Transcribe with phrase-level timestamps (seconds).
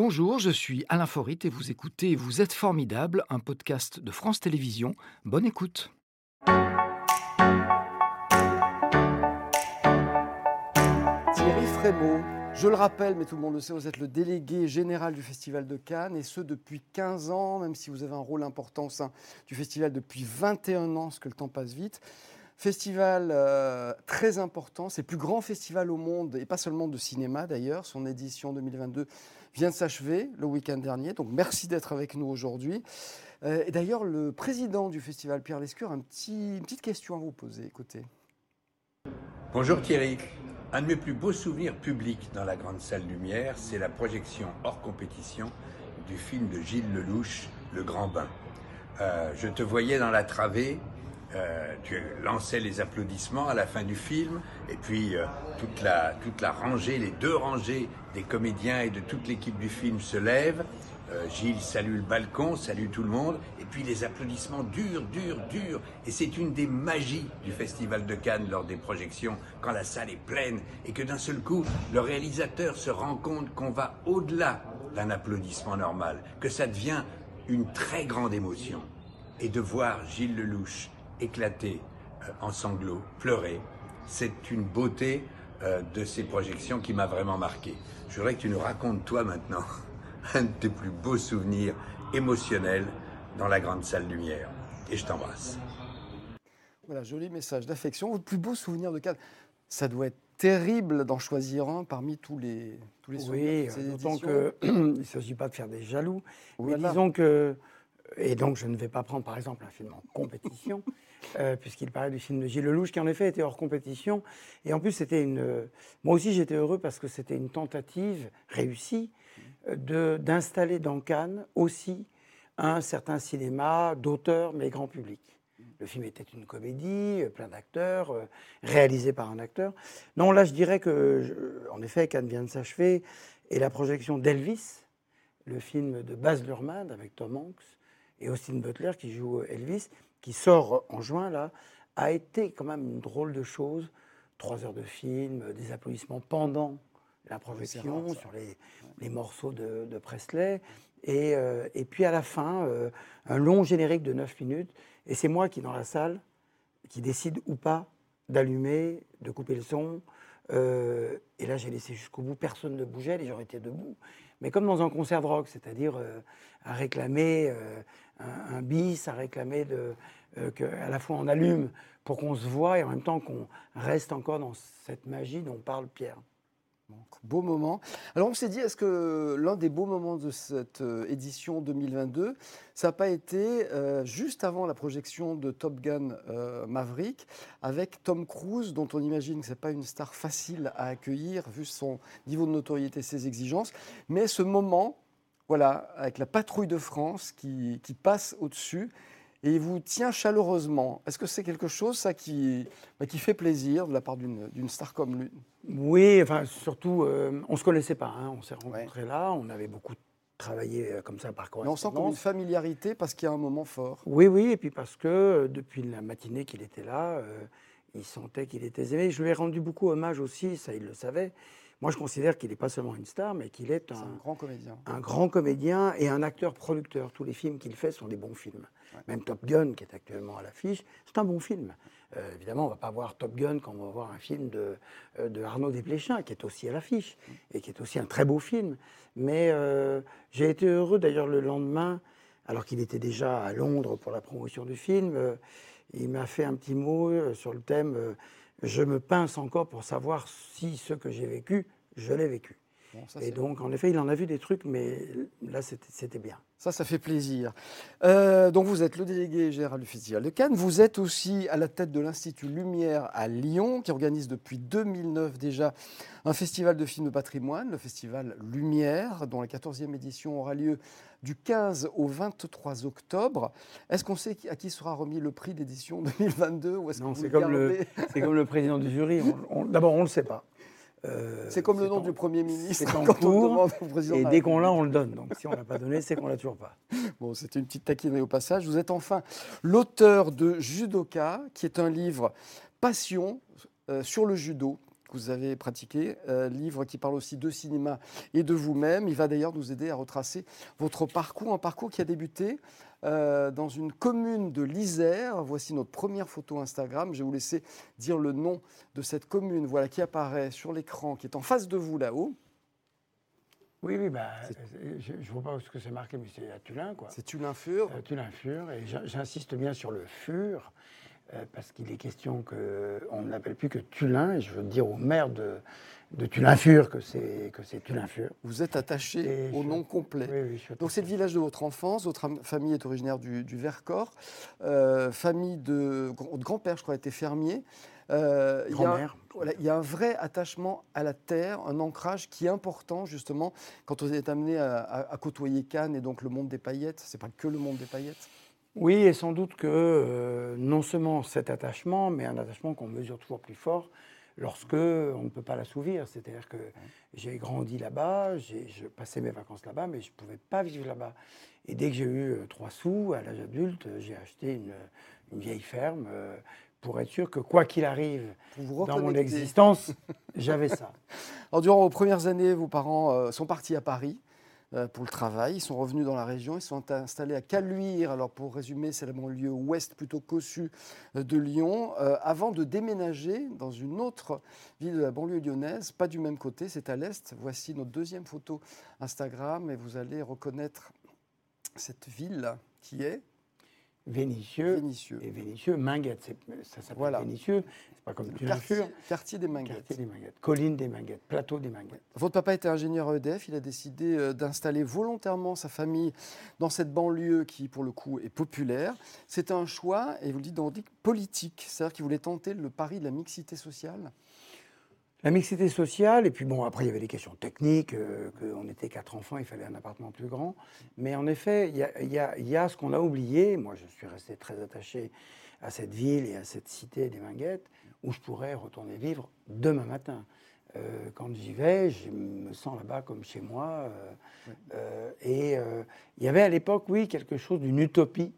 [0.00, 4.38] Bonjour, je suis Alain Forit et vous écoutez Vous êtes formidable, un podcast de France
[4.38, 4.94] Télévisions.
[5.24, 5.90] Bonne écoute.
[11.34, 12.20] Thierry Frémaux,
[12.54, 15.20] je le rappelle, mais tout le monde le sait, vous êtes le délégué général du
[15.20, 18.86] Festival de Cannes, et ce depuis 15 ans, même si vous avez un rôle important
[18.86, 19.10] au sein
[19.48, 22.00] du festival depuis 21 ans, ce que le temps passe vite.
[22.56, 26.96] Festival euh, très important, c'est le plus grand festival au monde, et pas seulement de
[26.96, 27.84] cinéma d'ailleurs.
[27.84, 29.08] Son édition 2022
[29.58, 32.82] vient de s'achever le week-end dernier, donc merci d'être avec nous aujourd'hui.
[33.42, 37.16] Euh, et d'ailleurs, le président du festival, Pierre Lescure, a un petit, une petite question
[37.16, 37.66] à vous poser.
[37.66, 38.02] Écoutez.
[39.52, 40.16] Bonjour Thierry.
[40.72, 44.46] Un de mes plus beaux souvenirs publics dans la grande salle Lumière, c'est la projection
[44.62, 45.50] hors compétition
[46.06, 48.28] du film de Gilles Lelouch, Le Grand Bain.
[49.00, 50.78] Euh, je te voyais dans la travée
[51.34, 55.26] euh, tu lançais les applaudissements à la fin du film, et puis euh,
[55.58, 59.68] toute, la, toute la rangée, les deux rangées des comédiens et de toute l'équipe du
[59.68, 60.64] film se lèvent.
[61.10, 65.40] Euh, Gilles salue le balcon, salue tout le monde, et puis les applaudissements durent, durent,
[65.50, 65.80] durent.
[66.06, 70.10] Et c'est une des magies du Festival de Cannes lors des projections, quand la salle
[70.10, 74.62] est pleine, et que d'un seul coup, le réalisateur se rend compte qu'on va au-delà
[74.94, 77.02] d'un applaudissement normal, que ça devient
[77.48, 78.80] une très grande émotion.
[79.40, 80.90] Et de voir Gilles Lelouch
[81.20, 81.80] éclater
[82.22, 83.60] euh, en sanglots, pleurer.
[84.06, 85.24] C'est une beauté
[85.62, 87.74] euh, de ces projections qui m'a vraiment marqué.
[88.08, 89.64] Je voudrais que tu nous racontes, toi maintenant,
[90.34, 91.74] un de tes plus beaux souvenirs
[92.14, 92.86] émotionnels
[93.38, 94.48] dans la grande salle lumière.
[94.90, 95.58] Et je t'embrasse.
[96.86, 98.10] Voilà, joli message d'affection.
[98.10, 99.16] Votre plus beau souvenir de Cannes,
[99.68, 103.74] ça doit être terrible d'en choisir un parmi tous les, tous les souvenirs.
[103.76, 104.52] Oui, d'autant qu'il
[104.98, 106.22] ne s'agit pas de faire des jaloux.
[106.58, 107.56] Mais disons que
[108.16, 110.82] et donc, je ne vais pas prendre, par exemple, un film en compétition,
[111.38, 114.22] euh, puisqu'il parlait du film de Gilles Lelouch, qui en effet était hors compétition.
[114.64, 115.68] Et en plus, c'était une.
[116.04, 119.10] Moi aussi, j'étais heureux parce que c'était une tentative réussie
[119.68, 122.06] euh, d'installer dans Cannes aussi
[122.56, 125.20] un certain cinéma d'auteur, mais grand public.
[125.80, 128.26] Le film était une comédie, euh, plein d'acteurs,
[128.62, 129.74] réalisé par un acteur.
[130.16, 133.02] Non, là, je dirais que, en effet, Cannes vient de s'achever,
[133.50, 134.82] et la projection d'Elvis,
[135.44, 137.77] le film de Baz Luhrmann avec Tom Hanks,
[138.20, 139.88] et Austin Butler qui joue Elvis,
[140.20, 141.50] qui sort en juin là,
[141.96, 143.90] a été quand même une drôle de chose.
[144.38, 146.78] Trois heures de film, des applaudissements pendant
[147.28, 148.56] la projection sur les,
[148.98, 150.60] les, morceaux de, de Presley.
[151.02, 152.90] Et, euh, et, puis à la fin, euh,
[153.26, 154.70] un long générique de 9 minutes.
[155.06, 156.20] Et c'est moi qui, dans la salle,
[156.88, 157.86] qui décide ou pas
[158.28, 160.00] d'allumer, de couper le son.
[160.50, 162.34] Euh, et là, j'ai laissé jusqu'au bout.
[162.34, 163.96] Personne ne bougeait, les gens étaient debout.
[164.40, 165.94] Mais comme dans un concert de rock, c'est-à-dire
[166.64, 167.52] à réclamer
[168.20, 169.94] un, bis à réclamer de,
[170.38, 171.70] euh, qu'à la fois on allume
[172.04, 175.58] pour qu'on se voit et en même temps qu'on reste encore dans cette magie dont
[175.58, 176.16] parle Pierre.
[177.22, 177.80] Beau moment.
[178.14, 182.36] Alors on s'est dit, est-ce que l'un des beaux moments de cette euh, édition 2022,
[182.74, 186.16] ça n'a pas été euh, juste avant la projection de Top Gun
[186.66, 187.26] Maverick,
[187.62, 191.48] avec Tom Cruise, dont on imagine que ce n'est pas une star facile à accueillir,
[191.50, 193.72] vu son niveau de notoriété, ses exigences,
[194.08, 194.96] mais ce moment
[195.48, 198.90] voilà, avec la patrouille de France qui, passe au-dessus
[199.42, 201.02] et il vous tient chaleureusement.
[201.06, 202.66] Est-ce que c'est quelque chose, ça, qui,
[202.98, 205.30] bah, qui fait plaisir de la part d'une star comme lui?
[205.68, 208.12] Oui, enfin, surtout, euh, on ne se connaissait pas.
[208.18, 208.34] Hein.
[208.36, 209.94] on s'est rencontrés là, on avait beaucoup
[210.38, 211.84] travaillé euh, comme ça par correspondance.
[211.84, 214.02] Mais on sent comme une familiarité parce qu'il y a un moment fort.
[214.06, 217.22] Oui, oui, et puis parce que euh, depuis la matinée qu'il était là,
[217.94, 219.10] il sentait qu'il était aimé.
[219.10, 221.32] Je lui ai rendu beaucoup hommage aussi, ça il le savait.
[221.80, 224.76] Moi, je considère qu'il n'est pas seulement une star, mais qu'il est, un, grand comédien.
[224.86, 227.12] Un grand comédien et un acteur-producteur.
[227.12, 228.66] Tous les films qu'il fait sont des bons films.
[229.06, 231.74] Même Top Gun, qui est actuellement à l'affiche, c'est un bon film.
[232.16, 234.48] Euh, évidemment, on ne va pas voir Top Gun quand on va voir un film
[234.48, 234.76] de,
[235.18, 237.32] euh, de Arnaud Desplechin, qui est aussi à l'affiche, mm.
[237.54, 238.76] et qui est aussi un très beau film.
[239.16, 240.00] Mais euh,
[240.30, 242.00] j'ai été heureux d'ailleurs le lendemain,
[242.46, 245.36] alors qu'il était déjà à Londres pour la promotion du film,
[245.92, 248.16] il m'a fait un petit mot sur le thème
[248.62, 251.66] je me pince encore pour savoir si ce que j'ai vécu,
[251.96, 252.58] je l'ai vécu.
[253.20, 254.98] Et donc, en effet, il en a vu des trucs, mais
[255.42, 256.36] là, c'était bien.
[256.56, 257.52] Ça, ça fait plaisir.
[258.02, 260.54] Euh, donc, vous êtes le délégué général du Festival de Cannes.
[260.54, 265.38] Vous êtes aussi à la tête de l'Institut Lumière à Lyon, qui organise depuis 2009
[265.38, 265.74] déjà
[266.24, 270.78] un festival de films de patrimoine, le Festival Lumière, dont la 14e édition aura lieu
[271.22, 273.52] du 15 au 23 octobre.
[273.90, 277.52] Est-ce qu'on sait à qui sera remis le prix d'édition 2022 ou Non, c'est comme,
[277.52, 277.78] le,
[278.14, 279.20] comme le président du jury.
[279.68, 280.44] D'abord, on ne le sait pas.
[281.04, 282.84] Euh, c'est comme le nom du Premier ministre.
[282.86, 283.68] C'est en cours,
[284.14, 285.12] et dès qu'on l'a, on le donne.
[285.12, 286.76] Donc si on ne l'a pas donné, c'est qu'on ne l'a toujours pas.
[287.20, 288.66] Bon, c'était une petite taquinerie au passage.
[288.66, 289.22] Vous êtes enfin
[289.62, 292.32] l'auteur de Judoka, qui est un livre
[292.80, 293.40] passion
[293.90, 294.78] euh, sur le judo
[295.08, 296.16] que vous avez pratiqué,
[296.50, 297.98] livre qui parle aussi de cinéma
[298.34, 299.08] et de vous-même.
[299.08, 300.44] Il va d'ailleurs nous aider à retracer
[300.78, 302.58] votre parcours, un parcours qui a débuté
[303.02, 305.42] dans une commune de l'Isère.
[305.42, 307.12] Voici notre première photo Instagram.
[307.12, 307.62] Je vais vous laisser
[307.98, 308.60] dire le nom
[308.94, 312.34] de cette commune voilà, qui apparaît sur l'écran, qui est en face de vous là-haut.
[313.82, 314.30] Oui, oui, bah,
[314.98, 317.08] je ne vois pas ce que c'est marqué, mais c'est à Tulin, quoi.
[317.12, 317.88] C'est Tulin-Fur.
[317.94, 320.72] Euh, Tulin-Fur, et j'insiste bien sur le Fur,
[321.32, 324.88] euh, parce qu'il est question qu'on ne l'appelle plus que Tulin, et je veux dire
[324.88, 325.58] au maire de,
[326.12, 328.30] de Tulin-Fur que c'est que c'est Tulin-Fur.
[328.42, 330.28] Vous êtes attaché au nom complet.
[330.30, 332.04] Oui, oui, Donc c'est le village de votre enfance.
[332.04, 334.12] Votre famille est originaire du, Vercors.
[334.62, 337.62] Euh, famille de, de grand-père, je crois, était fermier.
[338.10, 339.10] Euh, il, y a,
[339.58, 343.52] il y a un vrai attachement à la terre, un ancrage qui est important justement
[343.84, 347.00] quand vous êtes amené à, côtoyer Cannes et donc le monde des paillettes.
[347.04, 348.28] C'est pas que le monde des paillettes.
[348.74, 353.18] Oui, et sans doute que euh, non seulement cet attachement, mais un attachement qu'on mesure
[353.18, 353.90] toujours plus fort
[354.38, 356.08] lorsque on ne peut pas l'assouvir.
[356.08, 356.56] C'est-à-dire que
[357.14, 361.14] j'ai grandi là-bas, je passais mes vacances là-bas, mais je ne pouvais pas vivre là-bas.
[361.66, 364.72] Et dès que j'ai eu euh, trois sous à l'âge adulte, j'ai acheté une,
[365.30, 366.08] vieille ferme
[366.80, 369.92] pour être sûr que quoi qu'il arrive dans mon existence,
[370.36, 370.92] j'avais ça.
[371.52, 374.27] Alors, durant vos premières années, vos parents euh, sont partis à Paris euh,
[374.92, 375.56] pour le travail.
[375.56, 376.56] Ils sont revenus dans la région.
[376.56, 378.10] Ils sont installés à Caluire.
[378.10, 380.70] Alors, pour résumer, c'est le banlieue ouest plutôt cossu
[381.16, 384.40] euh, de Lyon, avant de déménager dans une autre
[384.80, 387.34] ville de la banlieue lyonnaise, pas du même côté, c'est à l'est.
[387.38, 388.60] Voici notre deuxième photo
[389.00, 390.92] Instagram et vous allez reconnaître
[391.76, 393.22] cette ville qui est
[394.08, 395.20] Vénitieux, Vénitieux.
[395.22, 396.34] et Vénitieux, Minguette.
[396.62, 397.20] Ça s'appelle voilà.
[397.20, 398.78] Vénitieux, c'est pas comme quartier,
[399.08, 399.76] quartier des Minguettes.
[399.76, 402.00] Quartier des Minguettes, colline des Minguettes, plateau des Minguettes.
[402.14, 406.12] Votre papa était ingénieur EDF, il a décidé euh, d'installer volontairement sa famille
[406.58, 408.94] dans cette banlieue qui, pour le coup, est populaire.
[409.26, 410.72] C'était un choix, et vous le dites dans
[411.02, 414.12] politique, c'est-à-dire qu'il voulait tenter le pari de la mixité sociale?
[415.24, 418.68] La mixité sociale, et puis bon, après il y avait des questions techniques, euh, qu'on
[418.68, 420.54] était quatre enfants, il fallait un appartement plus grand.
[420.96, 421.76] Mais en effet, il
[422.12, 423.56] y a, ce qu'on a oublié.
[423.56, 425.10] Moi, je suis resté très attaché
[425.60, 427.68] à cette ville et à cette cité des Minguettes,
[428.04, 430.24] où je pourrais retourner vivre demain matin.
[430.76, 433.90] Euh, quand j'y vais, je me sens là-bas comme chez moi.
[434.74, 435.56] Euh, et
[436.16, 438.32] il y avait à l'époque, oui, quelque chose d'une utopie,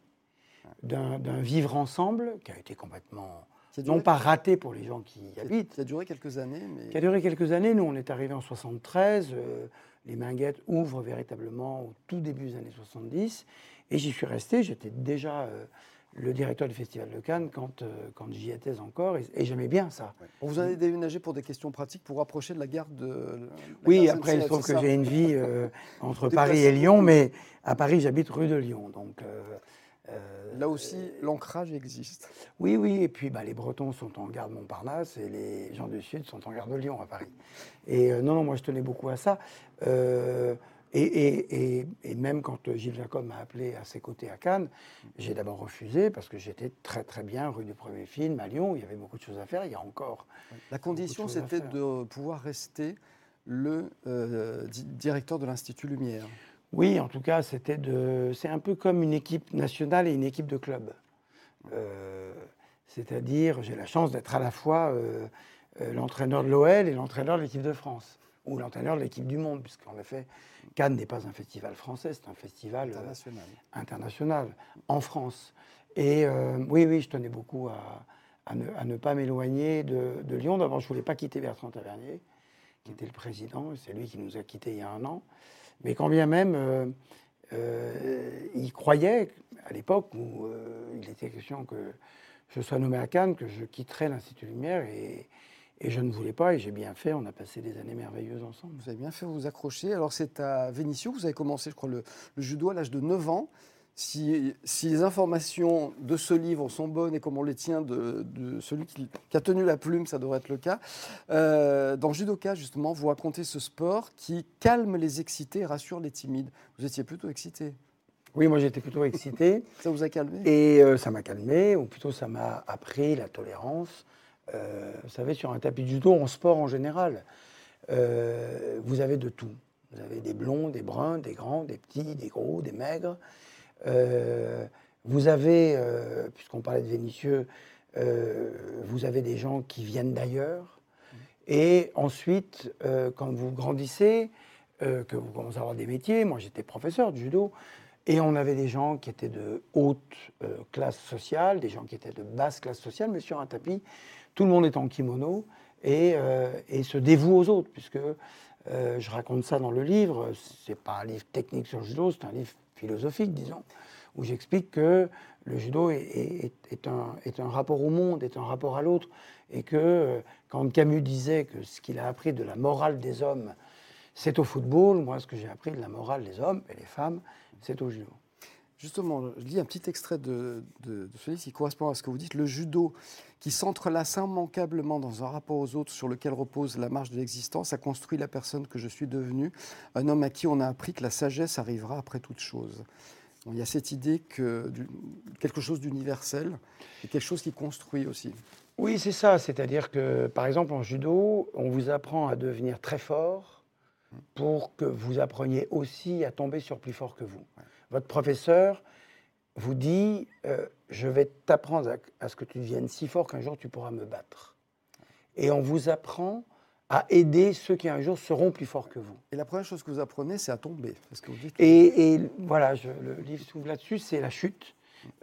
[0.83, 3.47] d'un vivre ensemble, qui a été complètement
[3.79, 5.75] non pas raté pour les gens qui y habitent.
[5.75, 6.63] Ça a duré quelques années.
[6.77, 6.89] Mais...
[6.89, 7.75] Qui a duré quelques années.
[7.75, 9.31] Nous, on est arrivé en 73.
[9.33, 9.67] Euh,
[10.07, 13.47] les Minguettes ouvrent véritablement au tout début des années 70.
[13.91, 14.63] Et j'y suis resté.
[14.63, 15.65] J'étais déjà euh,
[16.15, 19.17] le directeur du Festival de Cannes quand, euh, quand j'y étais encore.
[19.19, 20.15] Et, j'aimais bien ça.
[20.41, 23.49] Vous avez déménagé pour des questions pratiques, pour rapprocher de la gare de.
[23.87, 25.37] oui, après, il se trouve que j'ai une vie
[26.01, 27.03] entre Paris et Lyon.
[27.03, 27.31] Mais
[27.63, 28.89] à Paris, j'habite rue de Lyon.
[28.89, 29.23] Donc.
[30.11, 32.29] Euh, Là aussi, l'ancrage existe.
[32.59, 33.03] Oui, oui.
[33.03, 36.47] Et puis, bah, les Bretons sont en garde Montparnasse et les gens du Sud sont
[36.47, 37.31] en garde de Lyon à Paris.
[37.87, 39.39] Et euh, non, non, moi, je tenais beaucoup à ça.
[39.87, 40.55] Euh,
[40.93, 41.87] et,
[42.17, 44.69] même quand Gilles Jacob m'a appelé à ses côtés à Cannes,
[45.19, 48.75] j'ai d'abord refusé parce que j'étais très très bien rue du Premier Film à Lyon.
[48.75, 49.65] Il y avait beaucoup de choses à faire.
[49.65, 50.27] Il y a encore.
[50.73, 52.97] La condition, c'était de pouvoir rester
[53.47, 53.89] le
[54.67, 56.27] directeur de l'Institut Lumière.
[56.73, 58.31] Oui, en tout cas, c'était de.
[58.35, 60.93] C'est un peu comme une équipe nationale et une équipe de club.
[61.73, 62.33] Euh,
[62.87, 65.27] c'est-à-dire, j'ai la chance d'être à la fois euh,
[65.81, 69.37] euh, l'entraîneur de l'OL et l'entraîneur de l'équipe de France, ou l'entraîneur de l'équipe du
[69.37, 70.27] monde, puisqu'en effet,
[70.75, 73.45] Cannes n'est pas un festival français, c'est un festival international.
[73.73, 74.57] international
[74.89, 75.55] en France.
[75.97, 76.25] Et
[76.69, 80.57] oui, oui, je tenais beaucoup à, ne, pas m'éloigner de, de, Lyon.
[80.59, 82.21] D'abord, je ne voulais pas quitter Bertrand Tavernier,
[82.85, 85.23] qui était le président, c'est lui qui nous a quittés il y a un an.
[85.83, 86.87] Mais quand bien même, euh,
[87.53, 89.29] euh, il croyait,
[89.65, 91.93] à l'époque où euh, il était question que
[92.49, 95.29] je sois nommé à Cannes, que je quitterais l'Institut Lumière, et,
[95.83, 97.15] je ne voulais pas, et j'ai bien fait.
[97.15, 98.75] On a passé des années merveilleuses ensemble.
[98.77, 99.95] Vous avez bien fait vous accrocher.
[99.95, 103.01] Alors, c'est à Vénissieux, vous avez commencé, je crois, le, le judo à l'âge de
[103.01, 103.49] 9 ans
[104.01, 108.25] si, les informations de ce livre sont bonnes et comme on les tient de,
[108.61, 110.81] celui qui, a tenu la plume, ça devrait être le cas,
[111.31, 116.11] euh, dans Judoka, justement, vous racontez ce sport qui calme les excités et rassure les
[116.11, 116.49] timides.
[116.79, 117.75] Vous étiez plutôt excité.
[118.35, 119.63] Oui, moi j'étais plutôt excité.
[119.81, 120.41] ça vous a calmé?
[120.47, 124.07] Et euh, ça m'a calmé, ou plutôt ça m'a appris la tolérance.
[124.55, 127.25] Euh, vous savez, sur un tapis de judo, en sport en général,
[127.89, 129.53] vous avez de tout.
[129.93, 133.17] Vous avez des blonds, des bruns, des grands, des petits, des gros, des maigres.
[133.87, 134.67] Euh,
[135.05, 137.47] vous avez, euh, puisqu'on parlait de Vénitieux,
[137.97, 138.51] euh,
[138.85, 140.81] vous avez des gens qui viennent d'ailleurs.
[141.49, 142.73] Et ensuite,
[143.17, 144.31] quand vous grandissez,
[144.79, 147.51] que vous commencez à avoir des métiers, moi j'étais professeur de judo,
[148.07, 150.15] et on avait des gens qui étaient de haute
[150.71, 153.83] classe sociale, des gens qui étaient de basse classe sociale, mais sur un tapis,
[154.37, 155.45] tout le monde est en kimono,
[155.83, 156.15] et,
[156.85, 157.99] se dévoue aux autres, puisque
[158.69, 160.31] je raconte ça dans le livre.
[160.65, 163.63] C'est pas un livre technique sur le judo, c'est un livre philosophique, disons,
[164.17, 165.09] où j'explique que
[165.45, 166.53] le judo est,
[166.87, 169.09] un, un, rapport au monde, est un rapport à l'autre,
[169.51, 173.23] et que euh, quand Camus disait que ce qu'il a appris de la morale des
[173.23, 173.55] hommes,
[174.15, 176.87] c'est au football, moi ce que j'ai appris de la morale des hommes et des
[176.87, 177.21] femmes,
[177.61, 178.13] c'est au judo.
[178.81, 182.09] Justement, je lis un petit extrait de, de, ce livre qui correspond à ce que
[182.09, 182.33] vous dites.
[182.33, 182.95] Le judo,
[183.39, 187.75] qui s'entrelace immanquablement dans un rapport aux autres sur lequel repose la marche de l'existence,
[187.75, 189.53] a construit la personne que je suis devenue,
[189.95, 192.83] un homme à qui on a appris que la sagesse arrivera après toute chose.
[193.47, 194.73] il y a cette idée que
[195.41, 196.59] quelque chose d'universel
[197.05, 198.33] et quelque chose qui construit aussi.
[198.79, 199.39] Oui, c'est ça.
[199.39, 203.63] C'est-à-dire que, par exemple, en judo, on vous apprend à devenir très fort
[204.35, 207.45] pour que vous appreniez aussi à tomber sur plus fort que vous
[207.91, 208.83] votre professeur
[209.57, 213.57] vous dit euh, Je vais t'apprendre à, ce que tu deviennes si fort qu'un jour
[213.59, 214.57] tu pourras me battre.
[215.37, 216.45] Et on vous apprend
[216.89, 219.17] à aider ceux qui un jour seront plus forts que vous.
[219.31, 220.95] Et la première chose que vous apprenez, c'est à tomber.
[221.09, 221.55] Parce que vous dites...
[221.59, 224.75] et, voilà, le livre s'ouvre là-dessus c'est la chute.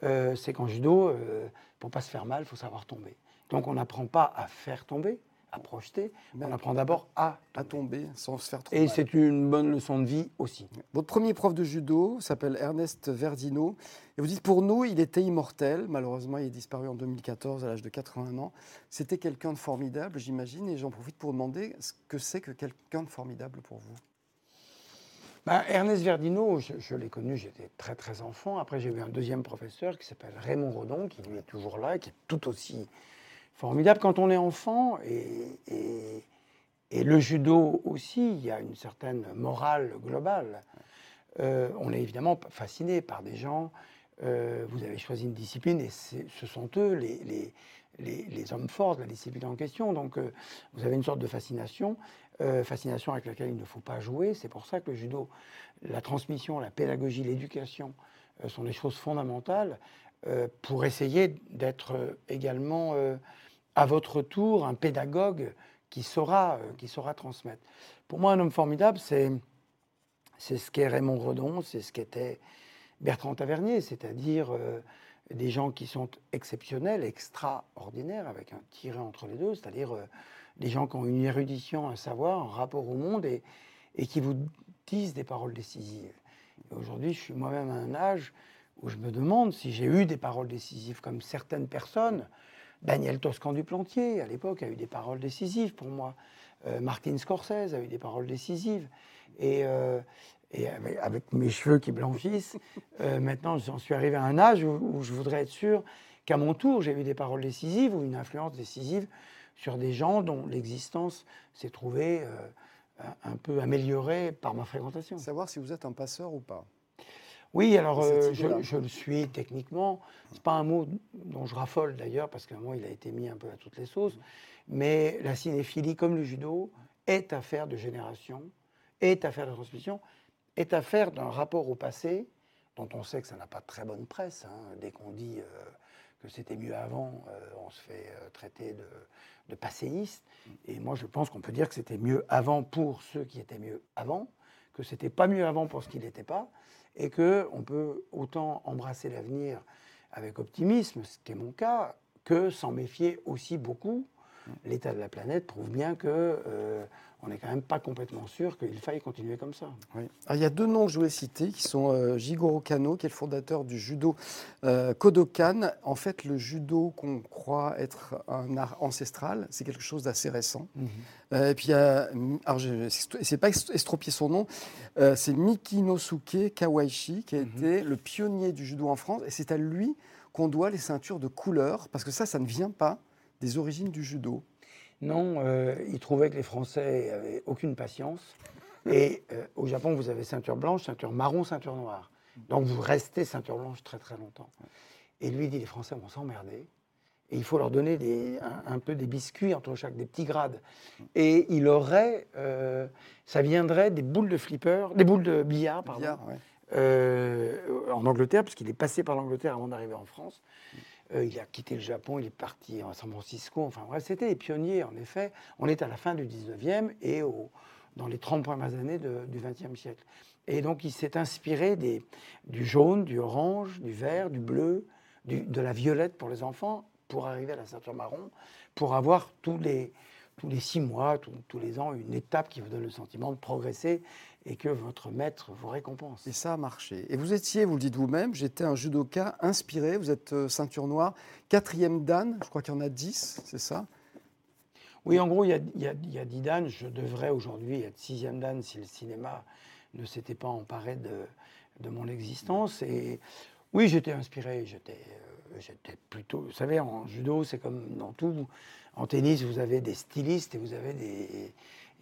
[0.04, 1.48] Euh, c'est qu'en judo, euh,
[1.80, 3.16] pour pas se faire mal, il faut savoir tomber.
[3.50, 5.20] Donc on n'apprend pas à faire tomber,
[5.52, 9.14] à projeter, mais on apprend d'abord à, à tomber sans se faire trop Et c'est
[9.14, 10.68] une bonne leçon de vie aussi.
[10.94, 13.76] Votre premier prof de judo s'appelle Ernest Verdino.
[14.18, 15.86] Et vous dites, pour nous, il était immortel.
[15.88, 18.52] Malheureusement, il est disparu en 2014 à l'âge de 81 ans.
[18.90, 20.68] C'était quelqu'un de formidable, j'imagine.
[20.70, 23.96] Et j'en profite pour demander ce que c'est que quelqu'un de formidable pour vous.
[25.46, 28.58] Ben, Ernest Verdino, je, je l'ai connu, j'étais très très enfant.
[28.58, 32.10] Après, j'ai eu un deuxième professeur qui s'appelle Raymond Rodon, qui est toujours là, qui
[32.10, 32.90] est tout aussi
[33.58, 35.60] formidable quand on est enfant et,
[36.92, 40.64] et, le judo aussi, il y a une certaine morale globale.
[41.40, 43.72] Euh, on est évidemment fasciné par des gens.
[44.24, 47.54] Euh, vous avez choisi une discipline et ce sont eux les,
[48.00, 49.92] les, les, hommes forts de la discipline en question.
[49.92, 50.32] Donc euh,
[50.74, 51.98] vous avez une sorte de fascination,
[52.64, 54.34] fascination avec laquelle il ne faut pas jouer.
[54.34, 55.30] C'est pour ça que le judo,
[55.82, 57.94] la transmission, la pédagogie, l'éducation
[58.48, 59.80] sont des choses fondamentales
[60.62, 62.96] pour essayer d'être également
[63.78, 65.54] à votre tour un pédagogue
[65.92, 67.62] qui saura, euh, qui saura transmettre.
[68.08, 69.32] Pour moi, un homme formidable, c'est,
[70.40, 72.40] ce qu'est Raymond Redon, c'est ce qu'était
[73.02, 74.80] Bertrand Tavernier, c'est-à-dire euh,
[75.30, 80.06] des gens qui sont exceptionnels, extraordinaires, avec un tiré entre les deux, c'est-à-dire euh,
[80.58, 83.44] des gens qui ont une érudition, un savoir, un rapport au monde et,
[83.94, 84.38] et qui vous
[84.88, 86.16] disent des paroles décisives.
[86.72, 88.34] aujourd'hui, je suis moi-même à un âge
[88.82, 92.28] où je me demande si j'ai eu des paroles décisives comme certaines personnes
[92.82, 96.16] Daniel Toscan du Plantier, à l'époque, a eu des paroles décisives pour moi.
[96.66, 98.88] Euh, Martin Scorsese a eu des paroles décisives.
[99.40, 100.00] Et, euh,
[101.02, 102.58] avec, mes cheveux qui blanchissent,
[103.02, 105.84] euh, maintenant, j'en suis arrivé à un âge où, je voudrais être sûr
[106.26, 109.08] qu'à mon tour, j'ai eu des paroles décisives ou une influence décisive
[109.56, 112.24] sur des gens dont l'existence s'est trouvée
[113.24, 115.18] un peu améliorée par ma fréquentation.
[115.18, 116.66] Savoir si vous êtes un passeur ou pas.
[117.54, 120.02] Oui, alors euh, je, le suis techniquement.
[120.30, 123.12] Ce n'est pas un mot dont je raffole d'ailleurs, parce qu'un mot, il a été
[123.12, 124.18] mis un peu à toutes les sauces.
[124.68, 126.72] Mais la cinéphilie, comme le judo,
[127.08, 128.44] est affaire de génération,
[129.02, 130.02] est affaire de transmission,
[130.58, 132.28] est affaire d'un rapport au passé,
[132.76, 134.46] dont on sait que ça n'a pas de très bonne presse.
[134.46, 134.76] Hein.
[134.82, 135.66] Dès qu'on dit euh,
[136.22, 138.86] que c'était mieux avant, euh, on se fait traiter de,
[139.50, 140.24] de passéiste.
[140.68, 143.60] Et moi, je pense qu'on peut dire que c'était mieux avant pour ceux qui étaient
[143.60, 144.28] mieux avant,
[144.74, 146.50] que c'était pas mieux avant pour ce qui n'était pas,
[146.98, 149.62] et qu'on peut autant embrasser l'avenir
[150.12, 154.08] avec optimisme, ce qui est mon cas, que s'en méfier aussi beaucoup.
[154.66, 156.86] L'état de la planète prouve bien que euh,
[157.24, 159.68] on n'est quand même pas complètement sûr qu'il faille continuer comme ça.
[160.32, 163.08] il y a deux noms que je voulais citer qui sont euh, Jigoro Kano, qui
[163.08, 164.16] est le fondateur du judo
[164.64, 165.72] euh, Kodokan.
[165.84, 170.68] En fait, le judo qu'on croit être un art ancestral, c'est quelque chose d'assez récent.
[170.76, 171.44] Mhm.
[171.50, 174.48] et puis, alors je sais pas estropier son nom,
[175.16, 177.52] c'est Mikinosuke Kawaishi, qui a mhm.
[177.58, 179.96] été le pionnier du judo en France, et c'est à lui
[180.34, 183.00] qu'on doit les ceintures de couleur, parce que ça, ça ne vient pas
[183.42, 184.44] des origines du judo.
[185.02, 188.36] Non, euh, il trouvait que les Français n'avaient aucune patience.
[188.90, 192.10] Et euh, au Japon, vous avez ceinture blanche, ceinture marron, ceinture noire.
[192.50, 194.50] Donc vous restez ceinture blanche très très longtemps.
[195.22, 196.68] Et lui dit les Français vont s'emmerder.
[197.30, 200.62] Et il faut leur donner des, un, peu des biscuits entre chaque, des petits grades.
[201.14, 202.88] Et il aurait, euh,
[203.26, 206.18] ça viendrait des boules de flipper, des boules de billard, pardon,
[206.72, 210.42] en Angleterre, parce qu'il est passé par l'Angleterre avant d'arriver en France.
[211.14, 213.64] Euh, il a quitté le Japon, il est parti à San Francisco.
[213.64, 215.32] Enfin bref, c'était les pionniers, en effet.
[215.60, 217.22] On est à la fin du 19e et
[217.96, 220.04] dans les 30 premières années du 20e siècle.
[220.48, 222.04] Et donc, il s'est inspiré des,
[222.46, 224.88] du jaune, du orange, du vert, du bleu,
[225.26, 228.30] de la violette pour les enfants, pour arriver à la ceinture marron,
[228.76, 229.92] pour avoir tous les,
[230.38, 233.38] tous les six mois, tous les ans, une étape qui vous donne le sentiment de
[233.38, 234.02] progresser
[234.48, 236.26] et que votre maître vous récompense.
[236.26, 237.06] Et ça a marché.
[237.10, 239.98] Et vous étiez, vous le dites vous-même, j'étais un judoka inspiré.
[239.98, 241.14] Vous êtes euh, ceinture noire,
[241.50, 243.86] quatrième dan, je crois qu'il y en a dix, c'est ça?
[245.04, 246.68] Oui, en gros, il y, a, dix dan.
[246.68, 249.44] Je devrais aujourd'hui être sixième dan si le cinéma
[249.94, 251.26] ne s'était pas emparé de,
[251.82, 252.82] de mon existence.
[252.82, 253.20] Et
[253.74, 254.66] oui, j'étais inspiré.
[254.66, 256.42] J'étais, euh, j'étais plutôt.
[256.42, 258.48] Vous savez, en judo, c'est comme dans tout.
[258.96, 261.54] En tennis, vous avez des stylistes et vous avez des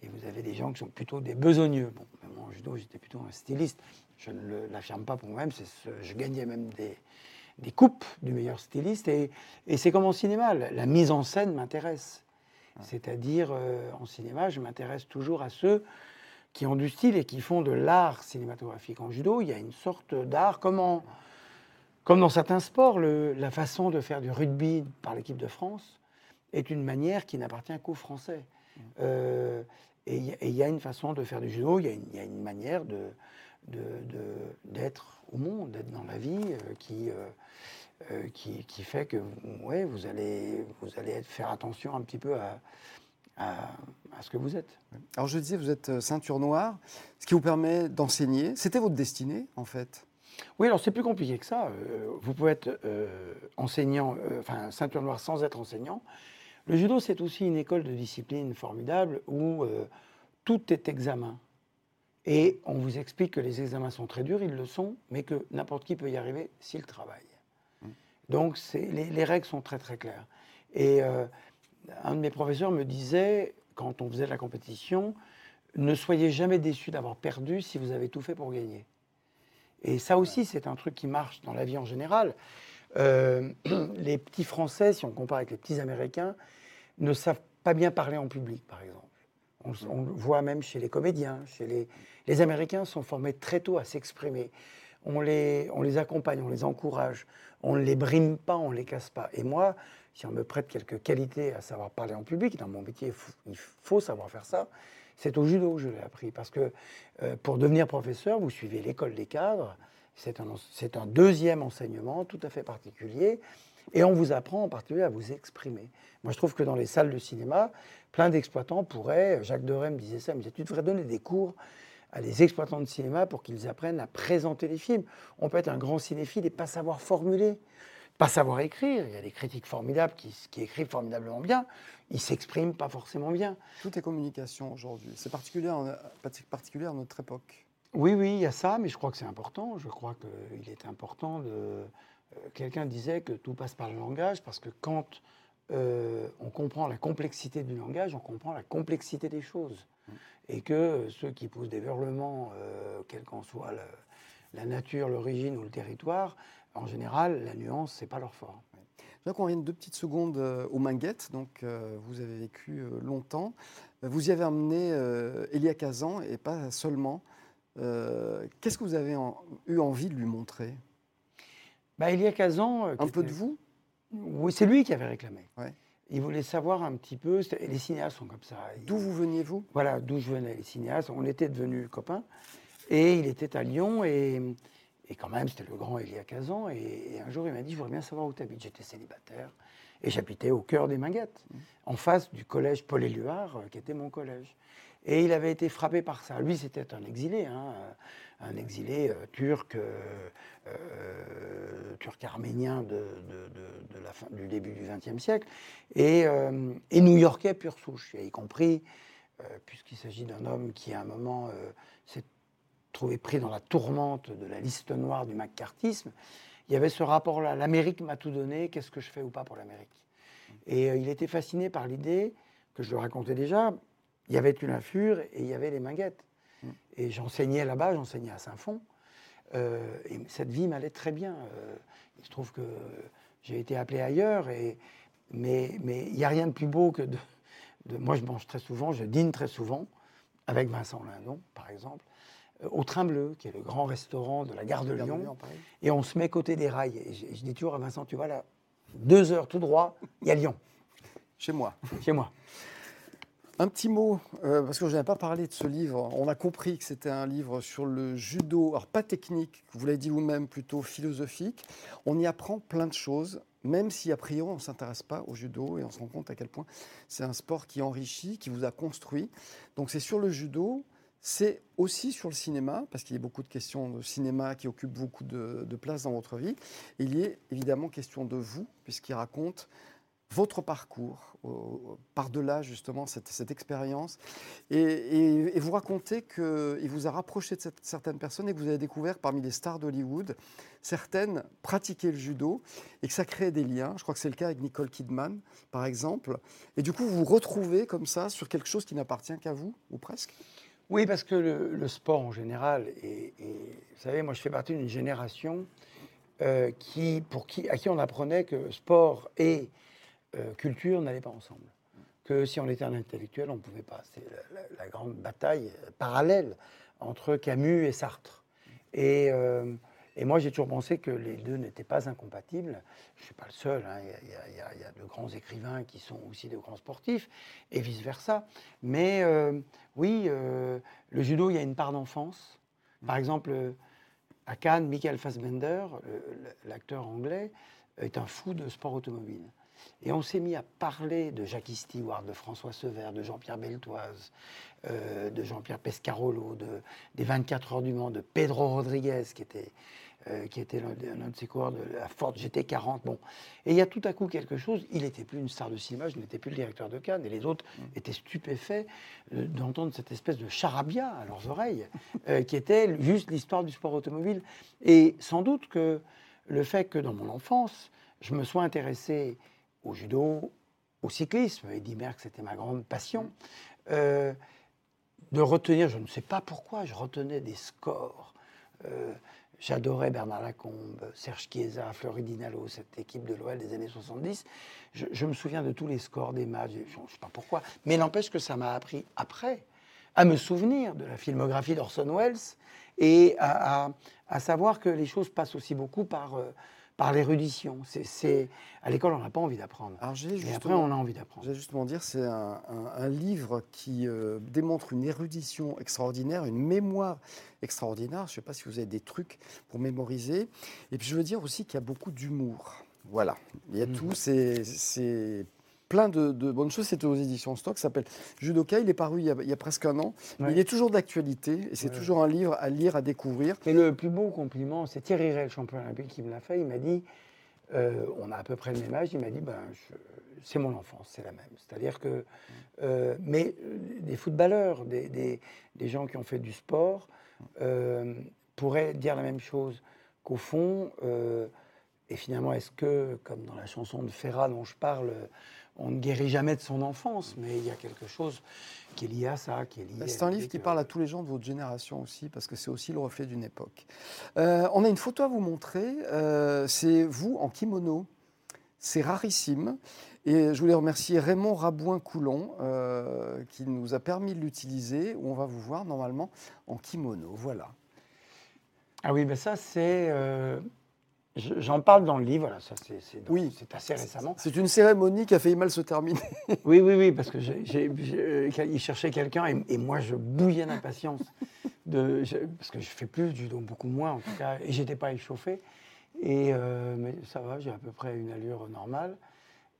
[0.02, 1.92] et vous avez des gens qui sont plutôt des besogneux.
[1.94, 2.06] Bon,
[2.42, 3.82] en judo, j'étais plutôt un styliste.
[4.18, 5.50] Je ne l'affirme pas pour moi-même.
[6.02, 6.96] je gagnais même des,
[7.58, 9.08] des, coupes du meilleur styliste.
[9.08, 9.30] Et,
[9.66, 10.54] et c'est comme en cinéma.
[10.54, 12.22] La, mise en scène m'intéresse.
[12.82, 15.82] C'est-à-dire, euh, en cinéma, je m'intéresse toujours à ceux
[16.52, 19.00] qui ont du style et qui font de l'art cinématographique.
[19.00, 21.02] En judo, il y a une sorte d'art, comme,
[22.04, 26.00] comme dans certains sports, le, la façon de faire du rugby par l'équipe de France
[26.52, 28.44] est une manière qui n'appartient qu'aux Français.
[29.00, 29.62] Euh,
[30.06, 32.84] et il y a une façon de faire du judo, il y, a une manière
[32.84, 33.08] de,
[34.64, 39.16] d'être au monde, d'être dans la vie, euh, qui, euh, qui, qui, fait que
[39.62, 42.60] ouais, vous, allez, vous allez faire attention un petit peu à,
[43.36, 43.68] à,
[44.20, 44.78] ce que vous êtes.
[45.16, 46.78] Alors je disais, vous êtes ceinture noire,
[47.18, 48.54] ce qui vous permet d'enseigner.
[48.54, 50.06] C'était votre destinée, en fait?
[50.60, 51.72] Oui, alors c'est plus compliqué que ça.
[52.20, 52.78] vous pouvez être
[53.56, 56.02] enseignant, enfin ceinture noire sans être enseignant.
[56.66, 59.86] Le judo, c'est aussi une école de discipline formidable où euh,
[60.44, 61.38] tout est examen.
[62.24, 65.46] Et on vous explique que les examens sont très durs, ils le sont, mais que
[65.52, 67.26] n'importe qui peut y arriver s'il travaille.
[67.82, 67.88] Mmh.
[68.30, 70.26] Donc les, les, règles sont très très claires.
[70.74, 71.24] Et euh,
[72.02, 75.14] un de mes professeurs me disait, quand on faisait la compétition,
[75.76, 78.84] ne soyez jamais déçus d'avoir perdu si vous avez tout fait pour gagner.
[79.82, 82.34] Et ça aussi, c'est un truc qui marche dans la vie en général.
[82.96, 83.52] Euh,
[83.96, 86.34] les petits Français, si on compare avec les petits Américains,
[86.98, 89.04] ne savent pas bien parler en public, par exemple.
[89.64, 91.66] On, le voit même chez les comédiens, chez
[92.26, 94.50] les, Américains sont formés très tôt à s'exprimer.
[95.04, 97.26] On les, accompagne, on les encourage,
[97.62, 99.28] on ne les brime pas, on ne les casse pas.
[99.32, 99.74] Et moi,
[100.14, 103.12] si on me prête quelques qualités à savoir parler en public, dans mon métier,
[103.46, 104.68] il faut savoir faire ça,
[105.16, 106.30] c'est au judo que je l'ai appris.
[106.30, 106.72] Parce que
[107.22, 109.76] euh, pour devenir professeur, vous suivez l'école des cadres,
[110.16, 110.40] c'est
[110.96, 113.40] un, deuxième enseignement tout à fait particulier.
[113.92, 115.90] Et on vous apprend en particulier à vous exprimer.
[116.24, 117.70] Moi, je trouve que dans les salles de cinéma,
[118.12, 121.54] plein d'exploitants pourraient, Jacques Doré me disait ça, mais tu devrais donner des cours
[122.12, 125.04] à des exploitants de cinéma pour qu'ils apprennent à présenter les films.
[125.38, 127.58] On peut être un grand cinéphile et pas savoir formuler,
[128.16, 129.04] pas savoir écrire.
[129.06, 131.66] Il y a des critiques formidables qui, écrivent formidablement bien,
[132.10, 133.56] ils s'expriment pas forcément bien.
[133.82, 135.12] Tout est communication aujourd'hui.
[135.16, 135.72] C'est particulier,
[136.50, 137.66] particulier à notre époque.
[137.94, 139.78] Oui, oui, il y a ça, mais je crois que c'est important.
[139.78, 141.84] Je crois qu'il est important de.
[142.36, 145.22] Euh, quelqu'un disait que tout passe par le langage, parce que quand
[145.72, 149.86] euh, on comprend la complexité du langage, on comprend la complexité des choses.
[150.08, 150.12] Mm.
[150.48, 153.72] Et que ceux qui poussent des verlements, euh, quelle qu'en soit
[154.54, 156.36] la, nature, l'origine ou le territoire,
[156.74, 158.62] en général, la nuance, c'est pas leur fort.
[159.26, 161.30] Je qu'on revienne deux petites secondes aux Minguettes.
[161.32, 163.54] Donc, vous avez vécu longtemps.
[164.02, 164.90] Vous y avez amené
[165.50, 167.22] Elia Kazan, et pas seulement.
[167.78, 169.16] Euh, qu'est-ce que vous avez
[169.66, 170.74] eu envie de lui montrer?
[171.98, 172.86] Bah, Il y a 15 ans.
[172.86, 173.58] Un peu de vous?
[174.12, 175.48] Oui, c'est lui qui avait réclamé.
[176.08, 177.40] Il voulait savoir un petit peu.
[177.60, 178.56] Les cinéastes sont comme ça.
[178.86, 179.64] D'où vous veniez, vous?
[179.74, 181.10] Voilà, d'où je venais, les cinéastes.
[181.10, 182.22] On était devenus copains.
[182.88, 184.04] Et il était à Lyon.
[184.04, 184.56] Et,
[185.18, 186.68] quand même, c'était le grand Elia Kazan.
[186.68, 188.62] Et, et un jour, il m'a dit Je voudrais bien savoir où tu habites.
[188.62, 189.50] J'étais célibataire.
[190.02, 191.58] Et j'habitais au cœur des Minguettes, mmh.
[191.86, 194.54] en face du collège Paul-Éluard, euh, qui était mon collège.
[195.04, 196.40] Et il avait été frappé par ça.
[196.40, 197.74] Lui, c'était un exilé, hein,
[198.40, 200.28] un exilé euh, turc, euh,
[200.66, 203.04] euh, turc arménien de,
[204.02, 205.48] la fin, du début du XXe siècle,
[205.94, 206.24] et,
[206.90, 208.82] et new-yorkais pur souche, y compris,
[209.64, 211.50] puisqu'il s'agit d'un homme qui, à un moment,
[212.06, 212.24] s'est
[212.92, 216.12] trouvé pris dans la tourmente de la liste noire du macartisme.
[216.68, 217.54] Il y avait ce rapport-là.
[217.54, 220.02] L'Amérique m'a tout donné, qu'est-ce que je fais ou pas pour l'Amérique?
[220.66, 222.34] Et il était fasciné par l'idée,
[222.74, 223.72] que je le racontais déjà,
[224.28, 226.24] il y avait une affure et il y avait les Minguettes.
[226.62, 226.70] Mm.
[226.96, 228.80] Et j'enseignais là-bas, j'enseignais à Saint-Fond.
[229.54, 231.34] Euh, et cette vie m'allait très bien.
[231.34, 231.76] Euh,
[232.18, 232.62] il se trouve que
[233.42, 234.78] j'ai été appelé ailleurs, et,
[235.30, 237.18] mais il n'y a rien de plus beau que de,
[237.98, 239.86] Moi, je mange très souvent, je dîne très souvent,
[240.46, 242.04] avec Vincent Lindon, par exemple,
[242.64, 245.36] euh, au Train Bleu, qui est le grand restaurant de la gare de Lyon.
[245.82, 246.96] et on se met côté des rails.
[246.96, 248.44] Et je, je dis toujours à Vincent, tu vois là,
[248.94, 250.54] deux heures tout droit, il y a Lyon.
[251.38, 251.74] Chez moi.
[252.00, 252.32] Chez moi.
[253.58, 256.10] Un petit mot, euh, parce que je n'avais pas parlé de ce livre.
[256.12, 259.96] On a compris que c'était un livre sur le judo, alors pas technique, vous l'avez
[259.96, 261.64] dit vous-même, plutôt philosophique.
[262.04, 265.34] On y apprend plein de choses, même si a priori on ne s'intéresse pas au
[265.34, 266.66] judo et on se rend compte à quel point
[267.08, 269.30] c'est un sport qui enrichit, qui vous a construit.
[269.76, 270.84] Donc c'est sur le judo,
[271.22, 274.68] c'est aussi sur le cinéma, parce qu'il y a beaucoup de questions de cinéma qui
[274.68, 276.56] occupent beaucoup de, place dans votre vie.
[276.98, 279.70] il y est évidemment question de vous, puisqu'il raconte
[280.32, 281.36] votre parcours,
[282.14, 284.18] par-delà justement cette, expérience.
[284.70, 289.18] Et, vous racontez qu'il vous a rapproché de certaines personnes et que vous avez découvert
[289.18, 290.36] parmi les stars d'Hollywood,
[290.82, 292.62] certaines pratiquaient le judo
[293.02, 293.94] et que ça créait des liens.
[293.96, 296.38] Je crois que c'est le cas avec Nicole Kidman, par exemple.
[296.76, 299.74] Et du coup, vous vous retrouvez comme ça sur quelque chose qui n'appartient qu'à vous,
[299.90, 300.34] ou presque?
[300.88, 304.88] Oui, parce que le, sport en général, et, vous savez, moi je fais partie d'une
[304.88, 305.66] génération
[306.42, 309.68] euh, qui, pour qui, à qui on apprenait que sport et
[310.36, 311.66] euh, culture n'allait pas ensemble.
[312.24, 314.02] Que si on était un intellectuel, on ne pouvait pas.
[314.12, 314.24] C'est
[314.78, 316.56] la, grande bataille parallèle
[317.00, 318.44] entre Camus et Sartre.
[318.92, 319.74] Et, euh,
[320.16, 322.82] et moi, j'ai toujours pensé que les deux n'étaient pas incompatibles.
[323.14, 323.84] Je ne suis pas le seul.
[324.22, 327.28] Il, y a, de grands écrivains qui sont aussi de grands sportifs,
[327.70, 328.46] et vice-versa.
[328.82, 329.60] Mais euh,
[329.94, 332.58] oui, le judo, il y a une part d'enfance.
[333.06, 333.52] Par exemple,
[334.46, 335.86] à Cannes, Michael Fassbender,
[336.64, 337.52] l'acteur anglais,
[337.98, 339.44] est un fou de sport automobile.
[340.02, 344.32] Et on s'est mis à parler de Jackie Stewart, de François Sever, de Jean-Pierre Beltoise,
[344.88, 346.82] euh, de Jean-Pierre Pescarolo, de,
[347.14, 349.72] des 24 heures du Mans, de Pedro Rodriguez, qui était,
[350.28, 353.00] euh, qui était l'un de ses coureurs de la Ford GT40.
[353.04, 353.18] Bon.
[353.64, 355.76] Et il y a tout à coup quelque chose, il n'était plus une star de
[355.76, 357.82] cinéma, je n'étais plus le directeur de Cannes, et les autres mm.
[357.96, 358.86] étaient stupéfaits
[359.34, 361.86] euh, d'entendre cette espèce de charabia à leurs oreilles,
[362.46, 364.42] qui était juste l'histoire du sport automobile.
[364.84, 366.00] Et sans doute que
[366.48, 369.38] le fait que dans mon enfance, je me sois intéressé
[369.86, 370.52] au judo,
[371.02, 371.70] au cyclisme.
[371.70, 373.30] Eddy Merckx, c'était ma grande passion.
[373.90, 374.32] Euh,
[375.32, 378.34] de retenir, je ne sais pas pourquoi, je retenais des scores.
[378.84, 379.12] Euh,
[379.58, 384.44] j'adorais Bernard Lacombe, Serge Chiesa, Floridinalo, cette équipe de l'OL des années 70.
[384.92, 387.62] Je, me souviens de tous les scores des matchs, je ne sais pas pourquoi.
[387.84, 389.64] Mais n'empêche que ça m'a appris après
[390.14, 392.36] à me souvenir de la filmographie d'Orson Welles
[392.98, 393.92] et à,
[394.38, 396.34] savoir que les choses passent aussi beaucoup par...
[396.34, 396.52] Euh,
[396.96, 397.78] par l'érudition.
[397.84, 398.48] C'est,
[398.82, 399.96] à l'école, on n'a pas envie d'apprendre.
[400.24, 401.46] Et après, on a envie d'apprendre.
[401.46, 407.18] Je justement dire, c'est un, livre qui euh, démontre une érudition extraordinaire, une mémoire
[407.62, 408.26] extraordinaire.
[408.26, 410.48] Je ne sais pas si vous avez des trucs pour mémoriser.
[410.92, 412.74] Et puis, je veux dire aussi qu'il y a beaucoup d'humour.
[413.10, 413.36] Voilà,
[413.72, 413.92] il y a mmh.
[413.92, 415.46] tout, c'est
[415.88, 416.88] plein de, bonnes choses.
[416.88, 418.04] C'était aux éditions Stock, s'appelle
[418.40, 418.78] Judoka.
[418.80, 420.14] Il est paru il y a, presque un an.
[420.40, 423.56] Il est toujours d'actualité et c'est toujours un livre à lire, à découvrir.
[423.66, 426.60] Et le plus beau compliment, c'est Thierry Rey, le champion olympique, qui me l'a fait.
[426.60, 427.02] Il m'a dit
[427.74, 429.12] euh, on a à peu près le même âge.
[429.12, 429.58] Il m'a dit ben,
[430.42, 431.44] c'est mon enfance, c'est la même.
[431.56, 432.24] C'est-à-dire que.
[432.82, 435.40] Euh, mais euh, des footballeurs, des,
[435.74, 437.08] des, gens qui ont fait du sport
[438.54, 439.82] pourraient dire la même chose
[440.22, 440.90] qu'au fond.
[442.08, 445.12] et finalement, est-ce que, comme dans la chanson de Ferrat dont je parle,
[445.78, 448.42] on ne guérit jamais de son enfance, mais il y a quelque chose
[448.94, 450.08] qui est lié à ça, qui est lié.
[450.08, 452.56] C'est un livre qui parle à tous les gens de votre génération aussi, parce que
[452.56, 453.86] c'est aussi le reflet d'une époque.
[454.38, 455.86] Euh, on a une photo à vous montrer.
[456.06, 458.06] Euh, c'est vous en kimono.
[458.78, 459.76] C'est rarissime.
[460.24, 465.34] Et je voulais remercier Raymond Rabouin-Coulon euh, qui nous a permis de l'utiliser, où on
[465.34, 466.30] va vous voir normalement
[466.66, 467.30] en kimono.
[467.34, 467.68] Voilà.
[469.04, 470.10] Ah oui, ben ça c'est
[471.36, 473.54] J'en parle dans le livre, voilà, ça c'est oui.
[473.74, 474.34] assez récemment.
[474.38, 476.18] C'est une cérémonie qui a failli mal se terminer.
[476.64, 481.20] oui, oui, oui, parce que il cherchait quelqu'un et, moi je bouillais d'impatience
[481.90, 485.12] parce que je fais plus du judo, beaucoup moins en tout cas, et j'étais pas
[485.12, 485.60] échauffé.
[486.22, 489.16] Et euh, mais ça va, j'ai à peu près une allure normale.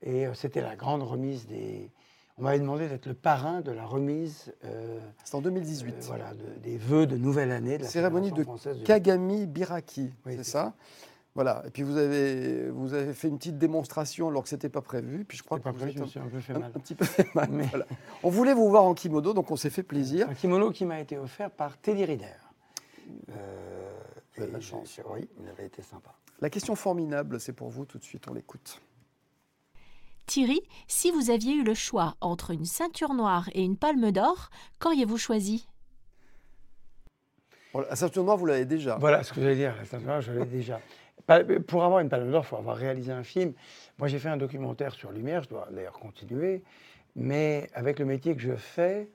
[0.02, 1.90] Et euh, c'était la grande remise des.
[2.36, 4.52] On m'avait demandé d'être le parrain de la remise.
[4.66, 5.96] Euh, c'est en 2018.
[6.02, 8.44] voilà, des vœux de nouvelle année de la cérémonie de
[8.84, 10.74] Kagami Biraki, c'est ça
[11.36, 11.62] voilà.
[11.66, 14.80] Et puis vous avez, vous avez fait une petite démonstration alors que ce n'était pas
[14.80, 15.26] prévu.
[15.26, 16.72] Puis je crois que pas prévu, je me suis un peu fait mal.
[16.74, 17.50] Un, petit peu fait mal.
[18.22, 20.30] On voulait vous voir en kimono, donc on s'est fait plaisir.
[20.30, 22.24] Un kimono qui m'a été offert par Teddy Rider.
[23.28, 24.98] Euh, la chance.
[25.10, 26.14] Oui, il avait été sympa.
[26.40, 28.80] La question formidable, c'est pour vous tout de suite, on l'écoute.
[30.24, 34.48] Thierry, si vous aviez eu le choix entre une ceinture noire et une palme d'or,
[34.80, 35.68] qu'auriez-vous choisi?
[37.74, 38.96] La ceinture noire, vous l'avez déjà.
[38.96, 39.76] Voilà ce que j'allais dire.
[39.76, 40.80] La ceinture noire, je l'ai déjà.
[41.66, 43.52] Pour avoir une palme d'or, il faut avoir réalisé un film.
[43.98, 46.62] Moi, j'ai fait un documentaire sur Lumière, je dois d'ailleurs continuer,
[47.16, 49.08] mais avec le métier que je fais,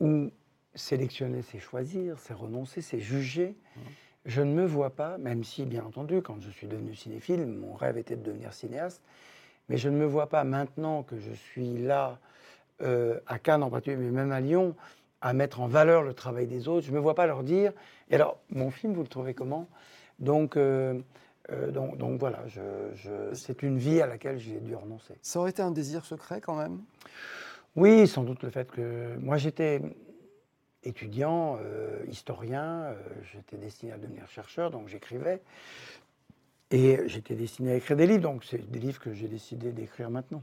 [0.00, 0.30] où
[0.74, 3.80] sélectionner, c'est choisir, c'est renoncer, c'est juger, mmh.
[4.26, 7.74] je ne me vois pas, même si, bien entendu, quand je suis devenu cinéphile, mon
[7.74, 9.02] rêve était de devenir cinéaste,
[9.68, 12.18] mais je ne me vois pas maintenant que je suis là,
[12.82, 14.74] euh, à Cannes en particulier, mais même à Lyon,
[15.20, 16.84] à mettre en valeur le travail des autres.
[16.86, 17.72] Je ne me vois pas leur dire.
[18.10, 19.68] Et alors, mon film, vous le trouvez comment?
[20.18, 21.00] Donc, euh,
[21.50, 22.42] Euh, donc, donc, voilà,
[23.32, 25.14] c'est une vie à laquelle j'ai dû renoncer.
[25.22, 26.80] Ça aurait été un désir secret quand même?
[27.76, 29.82] Oui, sans doute le fait que moi j'étais
[30.84, 32.94] étudiant, euh, historien,
[33.32, 35.42] j'étais destiné à devenir chercheur, donc j'écrivais.
[36.70, 40.10] Et j'étais destiné à écrire des livres, donc c'est des livres que j'ai décidé d'écrire
[40.10, 40.42] maintenant.